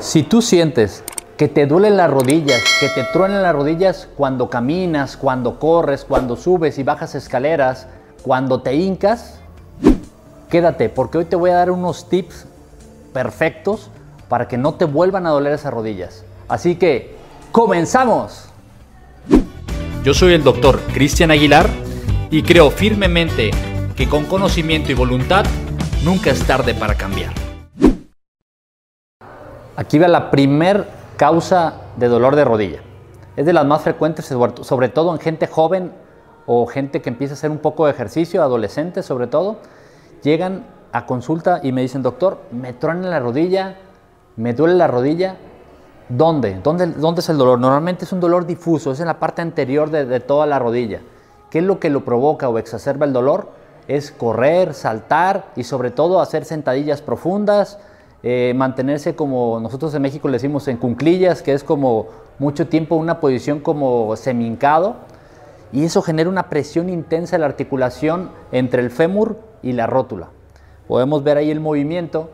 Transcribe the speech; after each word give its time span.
Si 0.00 0.22
tú 0.22 0.40
sientes 0.40 1.04
que 1.36 1.46
te 1.46 1.66
duelen 1.66 1.98
las 1.98 2.10
rodillas, 2.10 2.62
que 2.80 2.88
te 2.88 3.04
truenan 3.12 3.42
las 3.42 3.54
rodillas 3.54 4.08
cuando 4.16 4.48
caminas, 4.48 5.18
cuando 5.18 5.58
corres, 5.58 6.06
cuando 6.08 6.36
subes 6.36 6.78
y 6.78 6.82
bajas 6.82 7.14
escaleras, 7.14 7.86
cuando 8.22 8.62
te 8.62 8.74
hincas, 8.74 9.40
quédate 10.48 10.88
porque 10.88 11.18
hoy 11.18 11.26
te 11.26 11.36
voy 11.36 11.50
a 11.50 11.56
dar 11.56 11.70
unos 11.70 12.08
tips 12.08 12.46
perfectos 13.12 13.90
para 14.30 14.48
que 14.48 14.56
no 14.56 14.74
te 14.74 14.86
vuelvan 14.86 15.26
a 15.26 15.30
doler 15.30 15.52
esas 15.52 15.72
rodillas. 15.72 16.24
Así 16.48 16.76
que, 16.76 17.16
¡comenzamos! 17.52 18.46
Yo 20.02 20.14
soy 20.14 20.32
el 20.32 20.42
doctor 20.42 20.80
Cristian 20.94 21.30
Aguilar 21.30 21.68
y 22.30 22.42
creo 22.42 22.70
firmemente 22.70 23.50
que 23.96 24.08
con 24.08 24.24
conocimiento 24.24 24.90
y 24.90 24.94
voluntad 24.94 25.44
nunca 26.04 26.30
es 26.30 26.42
tarde 26.46 26.72
para 26.72 26.94
cambiar. 26.94 27.49
Aquí 29.80 29.98
va 29.98 30.08
la 30.08 30.30
primer 30.30 30.86
causa 31.16 31.72
de 31.96 32.08
dolor 32.08 32.36
de 32.36 32.44
rodilla. 32.44 32.80
Es 33.34 33.46
de 33.46 33.54
las 33.54 33.64
más 33.64 33.80
frecuentes, 33.80 34.26
sobre 34.26 34.90
todo 34.90 35.10
en 35.14 35.18
gente 35.18 35.46
joven 35.46 35.92
o 36.44 36.66
gente 36.66 37.00
que 37.00 37.08
empieza 37.08 37.32
a 37.32 37.36
hacer 37.38 37.50
un 37.50 37.60
poco 37.60 37.86
de 37.86 37.92
ejercicio, 37.92 38.42
adolescentes 38.42 39.06
sobre 39.06 39.26
todo. 39.26 39.56
Llegan 40.22 40.66
a 40.92 41.06
consulta 41.06 41.60
y 41.62 41.72
me 41.72 41.80
dicen, 41.80 42.02
doctor, 42.02 42.42
me 42.52 42.74
truena 42.74 43.08
la 43.08 43.20
rodilla, 43.20 43.76
me 44.36 44.52
duele 44.52 44.74
la 44.74 44.86
rodilla. 44.86 45.36
¿Dónde? 46.10 46.60
¿Dónde, 46.62 47.20
es 47.20 47.28
el 47.30 47.38
dolor? 47.38 47.58
Normalmente 47.58 48.04
es 48.04 48.12
un 48.12 48.20
dolor 48.20 48.44
difuso, 48.44 48.92
es 48.92 49.00
en 49.00 49.06
la 49.06 49.18
parte 49.18 49.40
anterior 49.40 49.88
de 49.88 50.20
toda 50.20 50.44
la 50.44 50.58
rodilla. 50.58 51.00
¿Qué 51.48 51.60
es 51.60 51.64
lo 51.64 51.80
que 51.80 51.88
lo 51.88 52.04
provoca 52.04 52.50
o 52.50 52.58
exacerba 52.58 53.06
el 53.06 53.14
dolor? 53.14 53.48
Es 53.88 54.12
correr, 54.12 54.74
saltar 54.74 55.46
y 55.56 55.64
sobre 55.64 55.90
todo 55.90 56.20
hacer 56.20 56.44
sentadillas 56.44 57.00
profundas, 57.00 57.78
eh, 58.22 58.52
mantenerse 58.54 59.14
como 59.14 59.60
nosotros 59.60 59.94
en 59.94 60.02
México 60.02 60.28
le 60.28 60.34
decimos 60.34 60.68
en 60.68 60.76
cunclillas, 60.76 61.42
que 61.42 61.54
es 61.54 61.64
como 61.64 62.08
mucho 62.38 62.68
tiempo 62.68 62.96
una 62.96 63.20
posición 63.20 63.60
como 63.60 64.14
semincado, 64.16 64.96
y 65.72 65.84
eso 65.84 66.02
genera 66.02 66.28
una 66.28 66.48
presión 66.48 66.88
intensa 66.88 67.36
en 67.36 67.40
la 67.40 67.46
articulación 67.46 68.30
entre 68.52 68.82
el 68.82 68.90
fémur 68.90 69.38
y 69.62 69.72
la 69.72 69.86
rótula. 69.86 70.28
Podemos 70.86 71.22
ver 71.22 71.38
ahí 71.38 71.50
el 71.50 71.60
movimiento, 71.60 72.30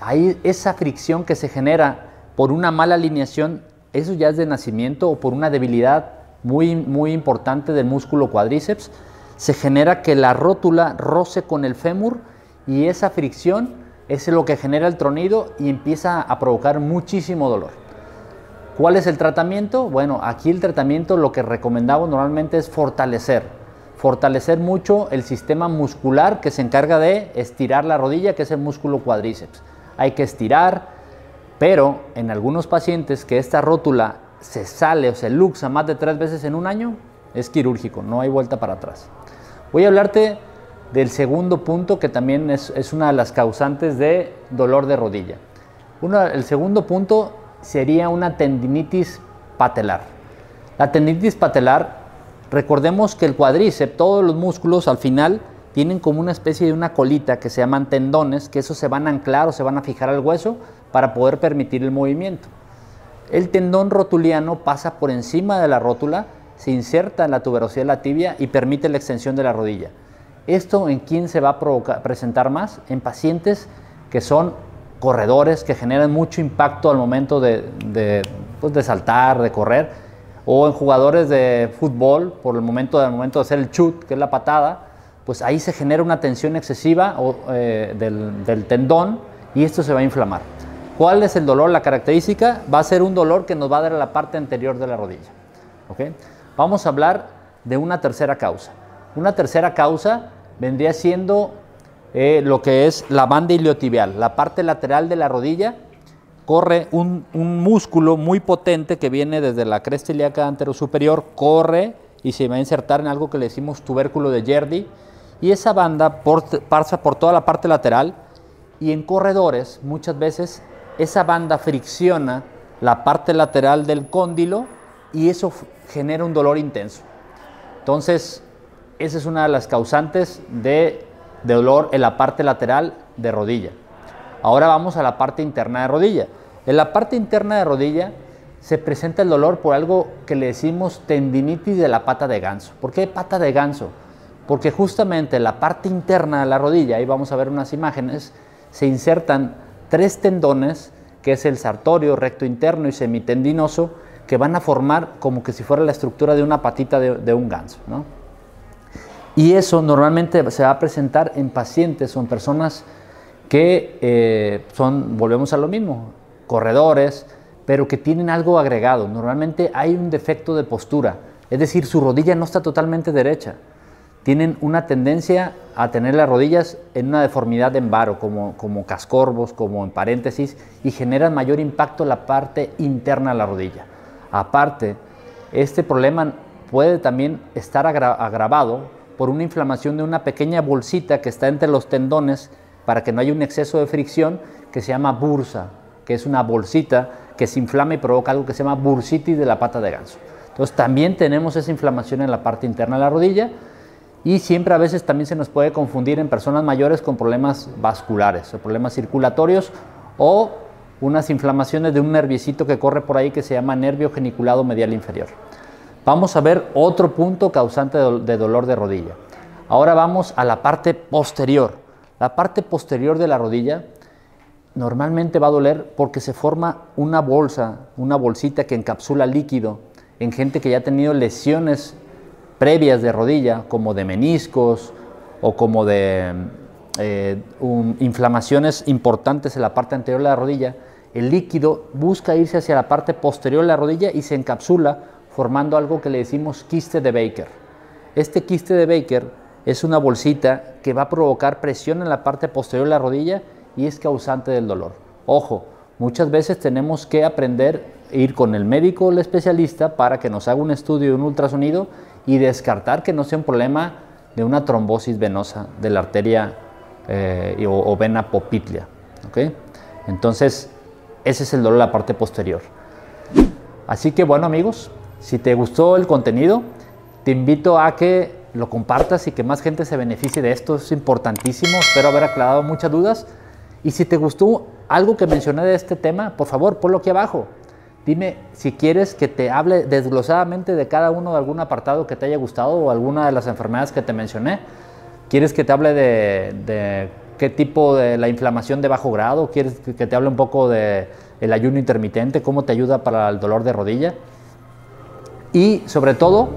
ahí 0.00 0.38
esa 0.44 0.74
fricción 0.74 1.24
que 1.24 1.34
se 1.34 1.48
genera 1.48 2.10
por 2.36 2.52
una 2.52 2.70
mala 2.70 2.96
alineación, 2.96 3.62
eso 3.92 4.12
ya 4.12 4.28
es 4.28 4.36
de 4.36 4.46
nacimiento 4.46 5.08
o 5.08 5.18
por 5.18 5.32
una 5.32 5.50
debilidad 5.50 6.12
muy, 6.42 6.76
muy 6.76 7.12
importante 7.12 7.72
del 7.72 7.86
músculo 7.86 8.30
cuádriceps, 8.30 8.90
se 9.36 9.54
genera 9.54 10.02
que 10.02 10.14
la 10.14 10.32
rótula 10.32 10.94
roce 10.98 11.42
con 11.42 11.64
el 11.64 11.74
fémur 11.74 12.18
y 12.66 12.86
esa 12.86 13.10
fricción 13.10 13.83
es 14.08 14.28
lo 14.28 14.44
que 14.44 14.56
genera 14.56 14.86
el 14.86 14.96
tronido 14.96 15.52
y 15.58 15.68
empieza 15.68 16.20
a 16.20 16.38
provocar 16.38 16.80
muchísimo 16.80 17.48
dolor. 17.48 17.70
¿Cuál 18.76 18.96
es 18.96 19.06
el 19.06 19.18
tratamiento? 19.18 19.88
Bueno, 19.88 20.20
aquí 20.22 20.50
el 20.50 20.60
tratamiento 20.60 21.16
lo 21.16 21.32
que 21.32 21.42
recomendamos 21.42 22.08
normalmente 22.08 22.58
es 22.58 22.68
fortalecer, 22.68 23.44
fortalecer 23.96 24.58
mucho 24.58 25.08
el 25.10 25.22
sistema 25.22 25.68
muscular 25.68 26.40
que 26.40 26.50
se 26.50 26.62
encarga 26.62 26.98
de 26.98 27.30
estirar 27.34 27.84
la 27.84 27.98
rodilla, 27.98 28.34
que 28.34 28.42
es 28.42 28.50
el 28.50 28.58
músculo 28.58 28.98
cuádriceps. 28.98 29.62
Hay 29.96 30.10
que 30.12 30.24
estirar, 30.24 30.88
pero 31.58 32.00
en 32.16 32.32
algunos 32.32 32.66
pacientes 32.66 33.24
que 33.24 33.38
esta 33.38 33.60
rótula 33.60 34.16
se 34.40 34.66
sale 34.66 35.08
o 35.08 35.14
se 35.14 35.30
luxa 35.30 35.68
más 35.68 35.86
de 35.86 35.94
tres 35.94 36.18
veces 36.18 36.42
en 36.44 36.54
un 36.54 36.66
año, 36.66 36.96
es 37.32 37.48
quirúrgico, 37.50 38.02
no 38.02 38.20
hay 38.20 38.28
vuelta 38.28 38.58
para 38.58 38.74
atrás. 38.74 39.08
Voy 39.72 39.84
a 39.84 39.88
hablarte 39.88 40.36
del 40.94 41.10
segundo 41.10 41.64
punto 41.64 41.98
que 41.98 42.08
también 42.08 42.50
es, 42.50 42.92
una 42.92 43.08
de 43.08 43.14
las 43.14 43.32
causantes 43.32 43.98
de 43.98 44.32
dolor 44.50 44.86
de 44.86 44.94
rodilla. 44.94 45.36
el 46.32 46.44
segundo 46.44 46.86
punto 46.86 47.32
sería 47.62 48.08
una 48.08 48.36
tendinitis 48.36 49.20
patelar. 49.58 50.02
La 50.78 50.92
tendinitis 50.92 51.34
patelar, 51.34 51.98
recordemos 52.48 53.16
que 53.16 53.26
el 53.26 53.34
cuádriceps, 53.34 53.96
todos 53.96 54.24
los 54.24 54.36
músculos 54.36 54.86
al 54.86 54.98
final 54.98 55.40
tienen 55.72 55.98
como 55.98 56.20
una 56.20 56.30
especie 56.30 56.68
de 56.68 56.72
una 56.72 56.92
colita 56.92 57.40
que 57.40 57.50
se 57.50 57.60
llaman 57.60 57.90
tendones, 57.90 58.48
que 58.48 58.60
esos 58.60 58.78
se 58.78 58.86
van 58.86 59.08
a 59.08 59.10
anclar 59.10 59.48
o 59.48 59.52
se 59.52 59.64
van 59.64 59.76
a 59.76 59.82
fijar 59.82 60.08
al 60.08 60.20
hueso 60.20 60.58
para 60.92 61.12
poder 61.12 61.40
permitir 61.40 61.82
el 61.82 61.90
movimiento. 61.90 62.46
El 63.32 63.48
tendón 63.48 63.90
rotuliano 63.90 64.60
pasa 64.60 65.00
por 65.00 65.10
encima 65.10 65.58
de 65.58 65.66
la 65.66 65.80
rótula, 65.80 66.26
se 66.54 66.70
inserta 66.70 67.24
en 67.24 67.32
la 67.32 67.42
tuberosidad 67.42 67.82
de 67.82 67.86
la 67.86 68.02
tibia 68.02 68.36
y 68.38 68.46
permite 68.46 68.88
la 68.88 68.98
extensión 68.98 69.34
de 69.34 69.42
la 69.42 69.52
rodilla. 69.52 69.90
¿Esto 70.46 70.88
en 70.88 70.98
quién 70.98 71.28
se 71.28 71.40
va 71.40 71.58
a 71.60 72.02
presentar 72.02 72.50
más? 72.50 72.80
En 72.88 73.00
pacientes 73.00 73.68
que 74.10 74.20
son 74.20 74.54
corredores, 75.00 75.64
que 75.64 75.74
generan 75.74 76.12
mucho 76.12 76.40
impacto 76.40 76.90
al 76.90 76.96
momento 76.96 77.40
de, 77.40 78.22
pues, 78.60 78.86
saltar, 78.86 79.40
de 79.40 79.50
correr, 79.50 79.90
o 80.46 80.66
en 80.66 80.72
jugadores 80.72 81.28
de 81.28 81.74
fútbol, 81.78 82.32
por 82.42 82.56
el 82.56 82.62
momento, 82.62 82.98
momento 83.10 83.38
de 83.38 83.42
hacer 83.42 83.58
el 83.58 83.70
chut, 83.70 84.04
que 84.04 84.14
es 84.14 84.20
la 84.20 84.30
patada, 84.30 84.88
pues 85.24 85.40
ahí 85.40 85.58
se 85.58 85.72
genera 85.72 86.02
una 86.02 86.20
tensión 86.20 86.54
excesiva 86.56 87.16
eh, 87.48 87.94
del, 87.98 88.64
tendón 88.66 89.20
y 89.54 89.64
esto 89.64 89.82
se 89.82 89.94
va 89.94 90.00
a 90.00 90.02
inflamar. 90.02 90.42
¿Cuál 90.98 91.22
es 91.22 91.34
el 91.36 91.46
dolor? 91.46 91.70
La 91.70 91.80
característica 91.80 92.60
va 92.72 92.80
a 92.80 92.84
ser 92.84 93.02
un 93.02 93.14
dolor 93.14 93.46
que 93.46 93.54
nos 93.54 93.72
va 93.72 93.78
a 93.78 93.82
dar 93.82 93.92
a 93.94 93.98
la 93.98 94.12
parte 94.12 94.36
anterior 94.36 94.78
de 94.78 94.86
la 94.86 94.96
rodilla. 94.96 95.30
Vamos 96.56 96.86
a 96.86 96.88
hablar 96.90 97.26
de 97.64 97.76
una 97.76 98.00
tercera 98.00 98.36
causa. 98.36 98.72
Una 99.16 99.34
tercera 99.34 99.74
causa 99.74 100.30
vendría 100.58 100.92
siendo 100.92 101.52
eh, 102.14 102.42
lo 102.44 102.62
que 102.62 102.86
es 102.86 103.04
la 103.08 103.26
banda 103.26 103.54
iliotibial, 103.54 104.20
la 104.20 104.36
parte 104.36 104.62
lateral 104.62 105.08
de 105.08 105.16
la 105.16 105.28
rodilla. 105.28 105.76
Corre 106.46 106.88
un, 106.92 107.24
músculo 107.32 108.16
muy 108.16 108.38
potente 108.38 108.98
que 108.98 109.08
viene 109.08 109.40
desde 109.40 109.64
la 109.64 109.82
cresta 109.82 110.12
ilíaca 110.12 110.46
anterosuperior, 110.46 111.24
corre 111.34 111.96
y 112.22 112.32
se 112.32 112.48
va 112.48 112.56
a 112.56 112.58
insertar 112.58 113.00
en 113.00 113.06
algo 113.06 113.30
que 113.30 113.38
le 113.38 113.46
decimos 113.46 113.82
tubérculo 113.82 114.30
de 114.30 114.42
Yerdi. 114.42 114.86
Y 115.40 115.50
esa 115.50 115.72
banda 115.72 116.22
pasa 116.68 117.02
por 117.02 117.16
toda 117.16 117.32
la 117.32 117.44
parte 117.44 117.66
lateral 117.66 118.14
y 118.78 118.92
en 118.92 119.02
corredores 119.02 119.80
muchas 119.82 120.18
veces 120.18 120.62
esa 120.98 121.24
banda 121.24 121.58
fricciona 121.58 122.44
la 122.80 123.02
parte 123.02 123.34
lateral 123.34 123.86
del 123.86 124.08
cóndilo 124.08 124.66
y 125.12 125.30
eso 125.30 125.52
genera 125.88 126.24
un 126.24 126.34
dolor 126.34 126.58
intenso. 126.58 127.02
Entonces, 127.80 128.43
esa 128.98 129.18
es 129.18 129.26
una 129.26 129.42
de 129.42 129.48
las 129.48 129.66
causantes 129.66 130.40
de, 130.48 131.04
dolor 131.42 131.90
en 131.92 132.00
la 132.00 132.16
parte 132.16 132.42
lateral 132.42 132.94
de 133.16 133.30
rodilla. 133.30 133.70
Ahora 134.42 134.66
vamos 134.66 134.96
a 134.96 135.02
la 135.02 135.18
parte 135.18 135.42
interna 135.42 135.82
de 135.82 135.88
rodilla. 135.88 136.26
En 136.66 136.76
la 136.76 136.92
parte 136.92 137.16
interna 137.16 137.56
de 137.56 137.64
rodilla 137.64 138.12
se 138.60 138.78
presenta 138.78 139.22
el 139.22 139.28
dolor 139.28 139.58
por 139.58 139.74
algo 139.74 140.08
que 140.24 140.36
le 140.36 140.46
decimos 140.46 141.02
tendinitis 141.06 141.76
de 141.76 141.88
la 141.88 142.04
pata 142.06 142.26
de 142.26 142.40
ganso. 142.40 142.72
¿Por 142.80 142.92
qué 142.92 143.06
pata 143.06 143.38
de 143.38 143.52
ganso? 143.52 143.90
Porque 144.46 144.70
justamente 144.70 145.36
en 145.36 145.44
la 145.44 145.60
parte 145.60 145.88
interna 145.88 146.40
de 146.40 146.46
la 146.46 146.58
rodilla, 146.58 146.96
ahí 146.96 147.04
vamos 147.04 147.30
a 147.30 147.36
ver 147.36 147.50
unas 147.50 147.74
imágenes, 147.74 148.32
se 148.70 148.86
insertan 148.86 149.56
tres 149.90 150.20
tendones, 150.20 150.92
que 151.20 151.32
es 151.32 151.44
el 151.44 151.58
sartorio, 151.58 152.16
recto 152.16 152.46
interno 152.46 152.88
y 152.88 152.92
semitendinoso, 152.92 153.90
que 154.26 154.38
van 154.38 154.56
a 154.56 154.60
formar 154.60 155.14
como 155.18 155.42
que 155.42 155.52
si 155.52 155.62
fuera 155.62 155.82
la 155.82 155.92
estructura 155.92 156.34
de 156.34 156.42
una 156.42 156.62
patita 156.62 156.98
de, 156.98 157.16
de 157.16 157.34
un 157.34 157.50
ganso. 157.50 157.78
¿no? 157.86 158.23
Y 159.36 159.54
eso 159.54 159.82
normalmente 159.82 160.48
se 160.50 160.62
va 160.62 160.70
a 160.70 160.78
presentar 160.78 161.32
en 161.34 161.50
pacientes 161.50 162.16
o 162.16 162.20
en 162.20 162.26
personas 162.26 162.84
que 163.48 163.98
eh, 164.00 164.64
son, 164.72 165.16
volvemos 165.16 165.52
a 165.52 165.56
lo 165.56 165.68
mismo, 165.68 166.12
corredores, 166.46 167.26
pero 167.66 167.88
que 167.88 167.96
tienen 167.96 168.30
algo 168.30 168.58
agregado. 168.58 169.08
Normalmente 169.08 169.70
hay 169.74 169.94
un 169.94 170.10
defecto 170.10 170.54
de 170.54 170.64
postura, 170.64 171.16
es 171.50 171.58
decir, 171.58 171.86
su 171.86 172.00
rodilla 172.00 172.34
no 172.34 172.44
está 172.44 172.62
totalmente 172.62 173.12
derecha. 173.12 173.56
Tienen 174.22 174.56
una 174.62 174.86
tendencia 174.86 175.52
a 175.76 175.90
tener 175.90 176.14
las 176.14 176.28
rodillas 176.28 176.78
en 176.94 177.08
una 177.08 177.20
deformidad 177.20 177.76
en 177.76 177.90
varo, 177.90 178.18
como, 178.18 178.56
como 178.56 178.86
cascorvos, 178.86 179.52
como 179.52 179.84
en 179.84 179.90
paréntesis, 179.90 180.56
y 180.82 180.92
generan 180.92 181.34
mayor 181.34 181.60
impacto 181.60 182.06
la 182.06 182.24
parte 182.24 182.70
interna 182.78 183.32
de 183.32 183.36
la 183.36 183.46
rodilla. 183.46 183.84
Aparte, 184.32 184.96
este 185.52 185.82
problema 185.82 186.32
puede 186.70 186.98
también 186.98 187.38
estar 187.54 187.86
agravado 187.86 188.88
por 189.16 189.30
una 189.30 189.42
inflamación 189.42 189.96
de 189.96 190.02
una 190.02 190.24
pequeña 190.24 190.60
bolsita 190.60 191.20
que 191.20 191.28
está 191.28 191.48
entre 191.48 191.68
los 191.68 191.88
tendones 191.88 192.50
para 192.84 193.02
que 193.02 193.12
no 193.12 193.20
haya 193.20 193.32
un 193.32 193.42
exceso 193.42 193.78
de 193.78 193.86
fricción 193.86 194.40
que 194.72 194.80
se 194.80 194.88
llama 194.88 195.12
bursa, 195.12 195.68
que 196.04 196.14
es 196.14 196.26
una 196.26 196.42
bolsita 196.42 197.10
que 197.36 197.46
se 197.46 197.58
inflama 197.58 197.94
y 197.94 197.98
provoca 197.98 198.32
algo 198.32 198.44
que 198.44 198.52
se 198.52 198.62
llama 198.62 198.74
bursitis 198.74 199.38
de 199.38 199.46
la 199.46 199.58
pata 199.58 199.80
de 199.80 199.90
ganso. 199.90 200.18
Entonces 200.48 200.76
también 200.76 201.16
tenemos 201.16 201.56
esa 201.56 201.70
inflamación 201.70 202.22
en 202.22 202.30
la 202.30 202.42
parte 202.42 202.66
interna 202.66 202.96
de 202.96 203.00
la 203.00 203.10
rodilla 203.10 203.50
y 204.22 204.38
siempre 204.38 204.72
a 204.74 204.78
veces 204.78 205.04
también 205.04 205.26
se 205.26 205.36
nos 205.36 205.48
puede 205.48 205.72
confundir 205.72 206.18
en 206.18 206.28
personas 206.28 206.62
mayores 206.62 207.02
con 207.02 207.16
problemas 207.16 207.68
vasculares 207.80 208.54
o 208.54 208.58
problemas 208.58 208.94
circulatorios 208.94 209.72
o 210.16 210.50
unas 211.00 211.28
inflamaciones 211.28 211.92
de 211.92 212.00
un 212.00 212.12
nerviecito 212.12 212.66
que 212.66 212.78
corre 212.78 213.02
por 213.02 213.16
ahí 213.16 213.30
que 213.30 213.42
se 213.42 213.54
llama 213.54 213.76
nervio 213.76 214.10
geniculado 214.10 214.64
medial 214.64 214.92
inferior. 214.92 215.26
Vamos 216.04 216.36
a 216.36 216.42
ver 216.42 216.66
otro 216.74 217.14
punto 217.14 217.50
causante 217.50 217.96
de 217.96 218.36
dolor 218.36 218.66
de 218.66 218.76
rodilla. 218.76 219.14
Ahora 219.68 219.94
vamos 219.94 220.34
a 220.36 220.44
la 220.44 220.60
parte 220.60 220.92
posterior. 220.92 221.76
La 222.20 222.36
parte 222.36 222.60
posterior 222.60 223.16
de 223.16 223.26
la 223.26 223.38
rodilla 223.38 223.86
normalmente 224.74 225.38
va 225.38 225.46
a 225.46 225.50
doler 225.50 225.94
porque 225.96 226.20
se 226.20 226.34
forma 226.34 226.82
una 226.96 227.20
bolsa, 227.20 227.86
una 227.96 228.16
bolsita 228.16 228.64
que 228.64 228.74
encapsula 228.74 229.24
líquido 229.24 229.78
en 230.20 230.30
gente 230.30 230.60
que 230.60 230.68
ya 230.68 230.78
ha 230.78 230.82
tenido 230.82 231.14
lesiones 231.14 231.96
previas 232.58 233.00
de 233.00 233.10
rodilla, 233.10 233.64
como 233.68 233.94
de 233.94 234.04
meniscos 234.04 234.92
o 235.40 235.56
como 235.56 235.86
de 235.86 236.34
eh, 236.98 237.42
inflamaciones 238.00 238.84
importantes 238.86 239.56
en 239.56 239.62
la 239.62 239.72
parte 239.72 239.94
anterior 239.94 240.20
de 240.20 240.28
la 240.28 240.36
rodilla, 240.36 240.76
el 241.14 241.30
líquido 241.30 241.86
busca 241.94 242.36
irse 242.36 242.58
hacia 242.58 242.74
la 242.74 242.88
parte 242.88 243.14
posterior 243.14 243.62
de 243.62 243.68
la 243.68 243.76
rodilla 243.76 244.10
y 244.12 244.22
se 244.22 244.34
encapsula 244.34 245.13
formando 245.34 245.76
algo 245.76 246.00
que 246.00 246.10
le 246.10 246.18
decimos 246.18 246.64
quiste 246.64 247.00
de 247.00 247.10
Baker. 247.10 247.48
Este 248.14 248.44
quiste 248.44 248.74
de 248.74 248.86
Baker 248.86 249.30
es 249.66 249.82
una 249.82 249.98
bolsita 249.98 250.76
que 250.82 250.92
va 250.92 251.02
a 251.02 251.08
provocar 251.08 251.60
presión 251.60 252.02
en 252.02 252.08
la 252.08 252.22
parte 252.22 252.48
posterior 252.48 252.86
de 252.86 252.90
la 252.90 252.98
rodilla 252.98 253.42
y 253.76 253.86
es 253.86 253.98
causante 253.98 254.52
del 254.52 254.68
dolor. 254.68 254.92
Ojo, 255.26 255.64
muchas 255.98 256.30
veces 256.30 256.60
tenemos 256.60 257.06
que 257.06 257.24
aprender 257.24 257.84
a 258.12 258.16
ir 258.16 258.34
con 258.34 258.54
el 258.54 258.64
médico 258.64 259.06
o 259.06 259.10
el 259.10 259.18
especialista 259.18 259.96
para 259.96 260.20
que 260.20 260.30
nos 260.30 260.46
haga 260.46 260.62
un 260.62 260.70
estudio 260.70 261.08
de 261.08 261.14
un 261.14 261.22
ultrasonido 261.22 261.88
y 262.26 262.38
descartar 262.38 263.02
que 263.02 263.12
no 263.12 263.24
sea 263.24 263.38
un 263.38 263.44
problema 263.44 263.94
de 264.36 264.44
una 264.44 264.64
trombosis 264.64 265.18
venosa 265.18 265.66
de 265.80 265.90
la 265.90 266.00
arteria 266.00 266.54
eh, 267.08 267.66
o, 267.68 267.96
vena 267.96 268.30
popitlia. 268.30 268.86
Entonces, 270.06 270.70
ese 271.24 271.42
es 271.42 271.54
el 271.54 271.62
dolor 271.62 271.78
de 271.78 271.86
la 271.86 271.92
parte 271.92 272.14
posterior. 272.14 272.60
Así 273.86 274.12
que 274.12 274.24
bueno 274.24 274.46
amigos, 274.46 274.90
si 275.24 275.38
te 275.38 275.54
gustó 275.54 275.96
el 275.96 276.06
contenido, 276.06 276.62
te 277.24 277.30
invito 277.30 277.78
a 277.78 277.96
que 277.96 278.30
lo 278.52 278.68
compartas 278.68 279.26
y 279.26 279.32
que 279.32 279.42
más 279.42 279.62
gente 279.62 279.86
se 279.86 279.96
beneficie 279.96 280.42
de 280.42 280.52
esto. 280.52 280.74
Es 280.74 280.92
importantísimo. 280.92 281.78
Espero 281.78 282.08
haber 282.08 282.24
aclarado 282.24 282.62
muchas 282.62 282.90
dudas. 282.90 283.26
Y 283.82 283.92
si 283.92 284.04
te 284.04 284.18
gustó 284.18 284.66
algo 284.86 285.16
que 285.16 285.26
mencioné 285.26 285.64
de 285.64 285.74
este 285.76 285.96
tema, 285.96 286.36
por 286.36 286.46
favor, 286.46 286.76
ponlo 286.76 286.98
aquí 286.98 287.08
abajo. 287.08 287.46
Dime 288.04 288.36
si 288.52 288.72
quieres 288.72 289.14
que 289.14 289.26
te 289.26 289.48
hable 289.48 289.84
desglosadamente 289.84 290.74
de 290.74 290.88
cada 290.88 291.10
uno 291.10 291.30
de 291.32 291.38
algún 291.38 291.58
apartado 291.58 292.06
que 292.06 292.16
te 292.16 292.26
haya 292.26 292.36
gustado 292.36 292.72
o 292.72 292.90
alguna 292.90 293.24
de 293.24 293.32
las 293.32 293.46
enfermedades 293.46 293.92
que 293.92 294.02
te 294.02 294.12
mencioné. 294.12 294.60
¿Quieres 295.30 295.54
que 295.54 295.64
te 295.64 295.72
hable 295.72 295.94
de, 295.94 297.08
qué 297.38 297.48
tipo 297.48 297.96
de 297.96 298.18
la 298.18 298.28
inflamación 298.28 298.82
de 298.82 298.88
bajo 298.88 299.10
grado? 299.10 299.50
¿Quieres 299.50 299.80
que 299.96 300.06
te 300.06 300.14
hable 300.14 300.28
un 300.28 300.36
poco 300.36 300.68
de 300.68 301.08
el 301.40 301.50
ayuno 301.50 301.78
intermitente? 301.78 302.42
¿Cómo 302.42 302.64
te 302.64 302.72
ayuda 302.72 303.02
para 303.02 303.30
el 303.30 303.40
dolor 303.40 303.64
de 303.64 303.72
rodilla? 303.72 304.14
Y 305.54 305.82
sobre 305.86 306.14
todo, 306.14 306.48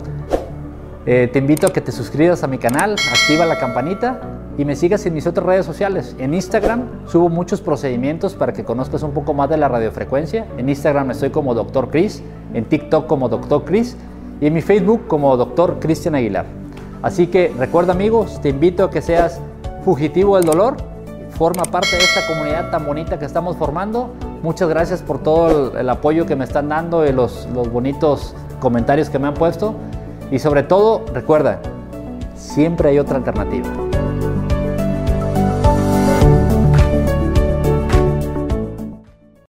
eh, 1.05 1.29
te 1.31 1.37
invito 1.37 1.67
a 1.67 1.69
que 1.71 1.81
te 1.81 1.91
suscribas 1.91 2.43
a 2.43 2.47
mi 2.47 2.57
canal, 2.57 2.95
activa 3.11 3.45
la 3.45 3.59
campanita 3.59 4.19
y 4.57 4.65
me 4.65 4.75
sigas 4.75 5.05
en 5.05 5.13
mis 5.13 5.27
otras 5.27 5.45
redes 5.45 5.67
sociales. 5.67 6.15
En 6.17 6.33
Instagram 6.33 7.07
subo 7.07 7.29
muchos 7.29 7.61
procedimientos 7.61 8.33
para 8.33 8.53
que 8.53 8.63
conozcas 8.63 9.03
un 9.03 9.11
poco 9.11 9.35
más 9.35 9.51
de 9.51 9.57
la 9.57 9.67
radiofrecuencia. 9.67 10.47
En 10.57 10.67
Instagram 10.67 11.11
estoy 11.11 11.29
como 11.29 11.53
Dr. 11.53 11.91
Chris, 11.91 12.23
en 12.55 12.65
TikTok 12.65 13.05
como 13.05 13.29
Dr. 13.29 13.65
Chris 13.65 13.95
y 14.41 14.47
en 14.47 14.53
mi 14.55 14.61
Facebook 14.61 15.05
como 15.05 15.37
Dr. 15.37 15.77
Cristian 15.79 16.15
Aguilar. 16.15 16.45
Así 17.03 17.27
que 17.27 17.53
recuerda 17.55 17.93
amigos, 17.93 18.41
te 18.41 18.49
invito 18.49 18.83
a 18.83 18.89
que 18.89 19.03
seas 19.03 19.39
fugitivo 19.85 20.37
del 20.37 20.45
dolor, 20.45 20.75
forma 21.37 21.65
parte 21.65 21.95
de 21.95 22.03
esta 22.03 22.25
comunidad 22.25 22.71
tan 22.71 22.83
bonita 22.83 23.19
que 23.19 23.25
estamos 23.25 23.57
formando. 23.57 24.09
Muchas 24.41 24.67
gracias 24.69 25.03
por 25.03 25.21
todo 25.21 25.77
el, 25.77 25.87
apoyo 25.87 26.25
que 26.25 26.35
me 26.35 26.45
están 26.45 26.67
dando 26.67 27.05
y 27.05 27.13
los, 27.13 27.47
los 27.53 27.71
bonitos 27.71 28.33
comentarios 28.59 29.09
que 29.09 29.19
me 29.19 29.27
han 29.27 29.33
puesto. 29.33 29.75
Y 30.31 30.39
sobre 30.39 30.63
todo, 30.63 31.05
recuerda, 31.13 31.59
siempre 32.35 32.89
hay 32.89 32.99
otra 32.99 33.17
alternativa. 33.17 33.86